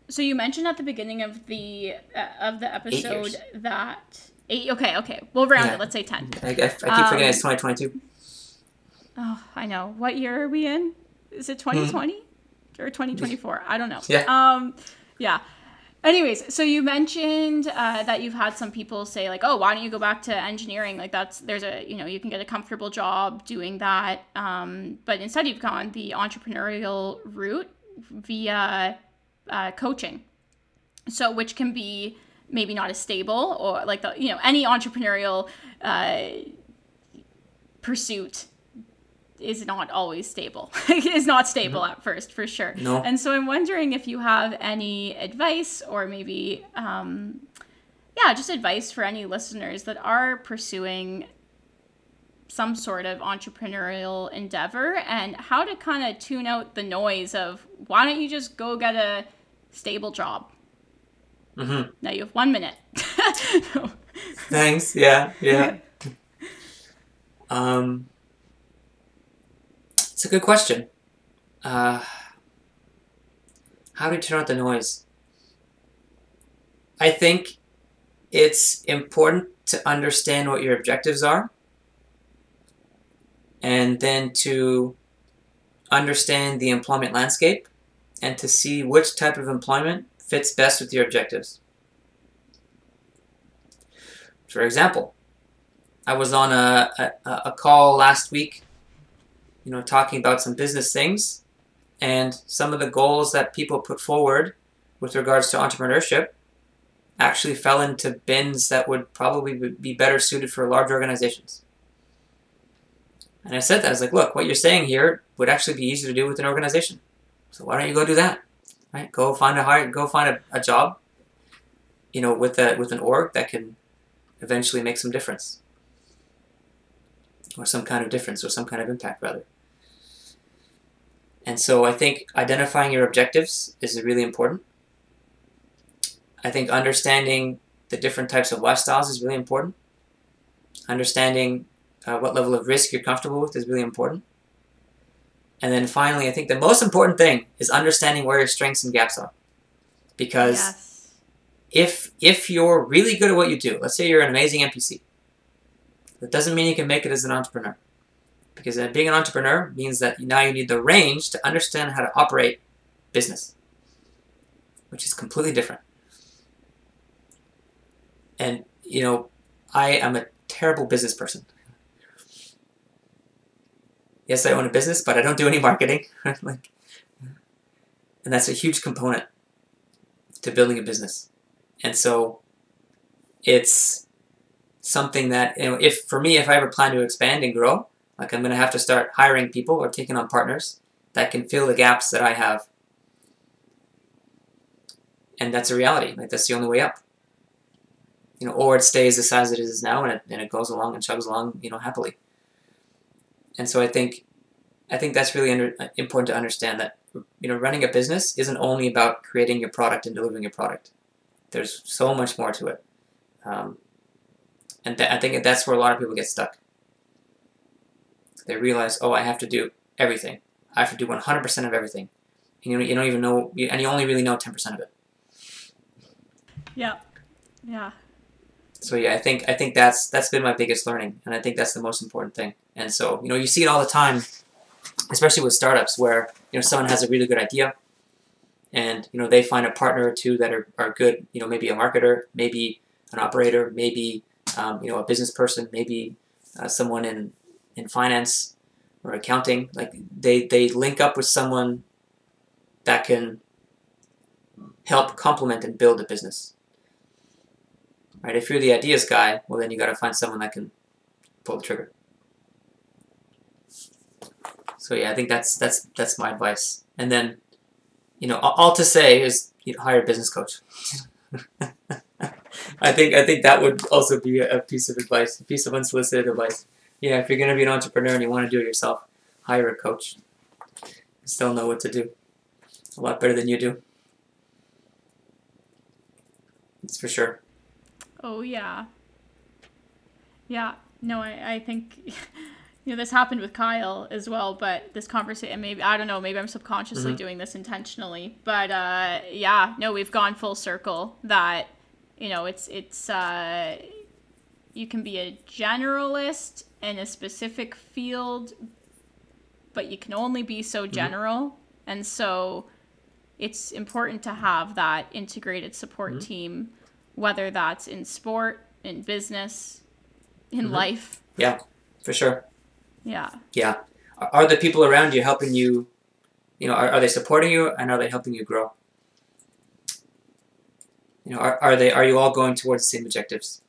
[0.09, 4.71] So you mentioned at the beginning of the uh, of the episode that Eight.
[4.71, 5.21] Okay, okay.
[5.33, 5.75] We'll round Yeah.
[5.75, 5.81] it.
[5.81, 6.29] Let's say ten.
[6.43, 8.01] I, I, I keep Um, forgetting it's 2022.
[9.17, 9.95] Oh, I know.
[9.97, 10.93] What year are we in?
[11.31, 12.23] Is it 2020
[12.79, 13.63] or 2024?
[13.67, 14.01] I don't know.
[14.01, 14.13] Hmm.
[14.13, 14.25] Yeah.
[14.29, 14.77] Um,
[15.19, 15.41] yeah.
[16.03, 19.83] Anyways, so you mentioned uh, that you've had some people say like, "Oh, why don't
[19.83, 20.99] you go back to engineering?
[20.99, 24.99] Like that's there's a you know you can get a comfortable job doing that." Um,
[25.07, 27.71] but instead, you've gone the entrepreneurial route
[28.11, 28.99] via
[29.49, 30.23] uh, coaching.
[31.09, 32.17] So, which can be
[32.49, 35.49] maybe not as stable or like the you know any entrepreneurial
[35.83, 36.29] uh,
[37.83, 38.47] pursuit
[39.39, 40.73] is not always stable.
[40.89, 42.75] is not stable at first, for sure.
[42.81, 43.03] No.
[43.03, 47.41] And so I'm wondering if you have any advice or maybe, um,
[48.17, 51.27] yeah, just advice for any listeners that are pursuing
[52.49, 57.67] some sort of entrepreneurial endeavor and how to kind of tune out the noise of
[57.87, 59.25] why don't you just go get a
[59.71, 60.51] stable job?
[61.57, 61.91] Mm-hmm.
[62.03, 62.75] Now you have one minute.
[63.75, 63.91] No.
[64.49, 64.95] Thanks.
[64.95, 65.77] Yeah, yeah.
[67.51, 68.09] Um,
[69.99, 70.89] it's a good question.
[71.63, 72.03] Uh,
[73.95, 75.07] how do you turn out the noise?
[77.01, 77.59] I think
[78.31, 81.51] it's important to understand what your objectives are
[83.63, 84.97] and then to
[85.91, 87.69] understand the employment landscape
[88.25, 91.61] and to see which type of employment fits best with your objectives.
[94.49, 95.15] For example,
[96.07, 96.91] I was on a,
[97.27, 98.63] a, a call last week,
[99.63, 101.45] you know, talking about some business things
[102.01, 104.55] and some of the goals that people put forward
[105.01, 106.29] with regards to entrepreneurship
[107.21, 111.63] actually fell into bins that would probably be better suited for large organizations.
[113.45, 115.85] And I said that I was like, look, what you're saying here would actually be
[115.85, 117.01] easier to do with an organization.
[117.55, 118.43] So why don't you go do that?
[118.93, 119.13] Right?
[119.13, 120.99] Go find a hire, go find a, a job,
[122.13, 123.77] you know, with a with an org that can
[124.41, 125.61] eventually make some difference.
[127.57, 129.45] Or some kind of difference or some kind of impact rather.
[131.47, 134.63] And so I think identifying your objectives is really important.
[136.43, 139.77] I think understanding the different types of lifestyles is really important.
[140.89, 141.67] Understanding
[142.05, 144.25] uh, what level of risk you're comfortable with is really important.
[145.63, 148.93] And then finally, I think the most important thing is understanding where your strengths and
[148.93, 149.33] gaps are.
[150.17, 151.15] Because yes.
[151.71, 155.01] if if you're really good at what you do, let's say you're an amazing MPC,
[156.21, 157.77] that doesn't mean you can make it as an entrepreneur.
[158.55, 162.13] Because being an entrepreneur means that now you need the range to understand how to
[162.15, 162.61] operate
[163.13, 163.55] business,
[164.91, 165.81] which is completely different.
[168.39, 169.29] And you know,
[169.73, 171.47] I am a terrible business person.
[174.27, 176.07] Yes, I own a business, but I don't do any marketing.
[176.43, 176.71] like,
[178.25, 179.25] and that's a huge component
[180.43, 181.31] to building a business.
[181.83, 182.41] And so,
[183.43, 184.07] it's
[184.81, 187.89] something that you know, if for me, if I ever plan to expand and grow,
[188.19, 190.81] like I'm going to have to start hiring people or taking on partners
[191.15, 192.67] that can fill the gaps that I have.
[195.41, 196.15] And that's a reality.
[196.15, 196.99] Like that's the only way up.
[198.39, 200.69] You know, or it stays the size it is now, and it, and it goes
[200.69, 202.17] along and chugs along, you know, happily.
[203.59, 204.25] And so I think,
[204.91, 206.99] I think that's really under, important to understand that
[207.41, 210.91] you know running a business isn't only about creating your product and delivering your product.
[211.51, 212.85] There's so much more to it,
[213.45, 213.79] um,
[214.85, 216.59] and th- I think that's where a lot of people get stuck.
[218.47, 220.41] They realize, oh, I have to do everything.
[220.75, 222.09] I have to do 100% of everything,
[222.65, 224.91] and you, you don't even know, and you only really know 10% of it.
[226.75, 226.97] Yeah.
[227.67, 227.93] Yeah.
[228.85, 231.57] So yeah, I think I think that's that's been my biggest learning, and I think
[231.57, 232.53] that's the most important thing.
[232.77, 234.23] And so you know, you see it all the time,
[235.11, 237.73] especially with startups, where you know someone has a really good idea,
[238.75, 241.27] and you know they find a partner or two that are, are good.
[241.33, 244.23] You know, maybe a marketer, maybe an operator, maybe
[244.59, 246.17] um, you know a business person, maybe
[246.61, 247.33] uh, someone in
[247.77, 248.55] in finance
[249.03, 249.71] or accounting.
[249.73, 251.85] Like they they link up with someone
[252.85, 253.41] that can
[254.85, 256.54] help complement and build a business
[258.25, 258.35] right?
[258.35, 260.71] If you're the ideas guy, well, then you got to find someone that can
[261.45, 261.93] pull the trigger.
[264.79, 266.85] So yeah, I think that's that's that's my advice.
[266.99, 267.39] And then,
[268.19, 270.61] you know, all, to say is you know, hire a business coach.
[272.81, 275.75] I think I think that would also be a, piece of advice, a piece of
[275.75, 276.67] unsolicited advice.
[277.01, 279.05] Yeah, if you're gonna be an entrepreneur and you want to do it yourself,
[279.43, 280.17] hire a coach.
[280.83, 280.91] You
[281.27, 282.11] Still know what to do.
[282.97, 283.83] A lot better than you do.
[286.83, 287.41] That's for sure.
[288.25, 288.87] Oh yeah.
[290.49, 290.75] Yeah.
[291.03, 292.01] No, I, I think
[292.85, 296.21] you know this happened with Kyle as well, but this conversation maybe I don't know,
[296.21, 297.17] maybe I'm subconsciously Mhm.
[297.19, 298.39] doing this intentionally.
[298.45, 301.69] But uh yeah, no, we've gone full circle that
[302.19, 303.77] you know, it's it's uh
[304.73, 308.55] you can be a generalist in a specific field,
[309.75, 311.59] but you can only be so general.
[311.87, 312.65] And so
[313.39, 316.71] it's important to have that integrated support team,
[317.15, 319.83] whether that's in sport, in business,
[320.51, 320.75] in mm-hmm.
[320.75, 321.23] life.
[321.37, 321.59] Yeah,
[322.03, 322.45] for sure.
[323.05, 323.31] Yeah.
[323.53, 323.77] Yeah.
[324.19, 325.87] Are, are the people around you helping you?
[326.59, 328.73] You know, are, are they supporting you and are they helping you grow?
[331.25, 333.63] You know, are, are they are you all going towards the same objectives?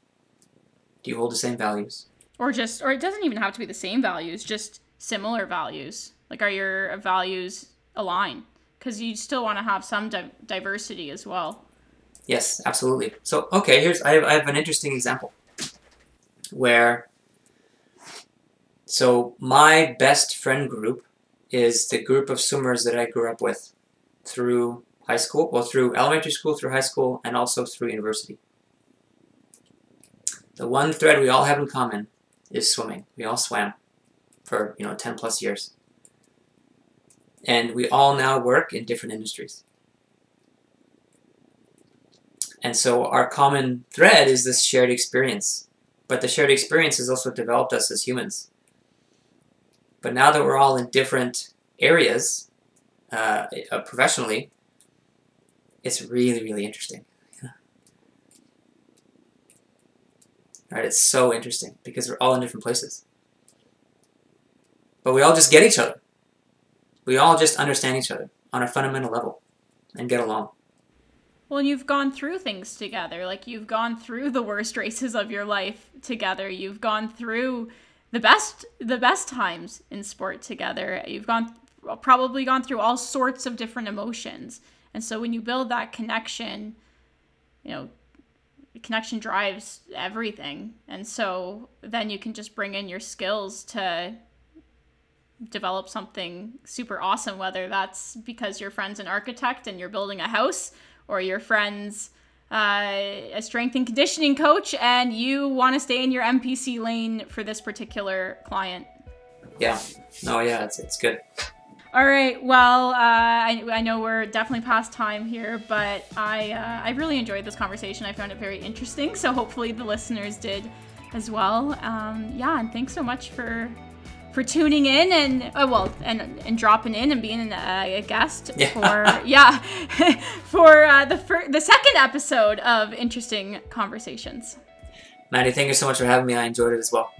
[1.03, 2.07] Do you hold the same values?
[2.37, 6.13] Or just, or it doesn't even have to be the same values, just similar values.
[6.29, 8.43] Like, are your values aligned?
[8.77, 11.64] Because you still want to have some di- diversity as well.
[12.27, 13.13] Yes, absolutely.
[13.23, 15.31] So, okay, here's I have, I have an interesting example
[16.51, 17.09] where
[18.85, 21.05] so my best friend group
[21.51, 23.73] is the group of swimmers that I grew up with
[24.23, 28.37] through high school, well through elementary school, through high school, and also through university.
[30.55, 32.07] The one thread we all have in common
[32.49, 33.05] is swimming.
[33.17, 33.73] We all swam
[34.45, 35.73] for, you know, 10 plus years.
[37.43, 39.64] And we all now work in different industries.
[42.65, 45.67] And so our common thread is this shared experience.
[46.07, 48.49] But the shared experience has also developed us as humans.
[50.01, 52.49] But now that we're all in different areas
[53.11, 54.49] uh, uh, professionally,
[55.83, 57.05] it's really, really interesting.
[60.71, 60.85] Right?
[60.85, 63.05] It's so interesting because we're all in different places.
[65.03, 66.01] But we all just get each other.
[67.05, 69.43] We all just understand each other on a fundamental level
[69.95, 70.49] and get along.
[71.47, 73.25] Well, you've gone through things together.
[73.25, 76.49] Like you've gone through the worst races of your life together.
[76.49, 77.69] You've gone through
[78.11, 81.03] the best the best times in sport together.
[81.05, 81.55] You've gone
[82.01, 84.61] probably gone through all sorts of different emotions.
[84.93, 86.75] And so when you build that connection,
[87.63, 87.89] you know,
[88.81, 90.73] connection drives everything.
[90.87, 94.15] And so then you can just bring in your skills to
[95.49, 100.27] develop something super awesome, whether that's because your friend's an architect and you're building a
[100.27, 100.71] house,
[101.07, 102.09] or your friend's
[102.51, 107.25] uh, a strength and conditioning coach and you want to stay in your MPC lane
[107.27, 108.85] for this particular client.
[109.59, 109.79] Yeah.
[110.23, 111.19] No, yeah, it's, it's good.
[111.93, 112.43] All right.
[112.43, 117.17] Well, uh, I, I know we're definitely past time here, but I uh, I really
[117.17, 118.05] enjoyed this conversation.
[118.05, 119.15] I found it very interesting.
[119.15, 120.69] So hopefully the listeners did
[121.13, 121.77] as well.
[121.81, 123.71] Um, yeah, and thanks so much for
[124.35, 128.51] for tuning in and oh, well and and dropping in and being a, a guest
[128.57, 128.67] Yeah.
[128.73, 129.59] for yeah
[130.43, 134.57] for uh, the fir- the second episode of interesting conversations.
[135.31, 136.35] Maddie, thank you so much for having me.
[136.35, 137.11] I enjoyed it as well.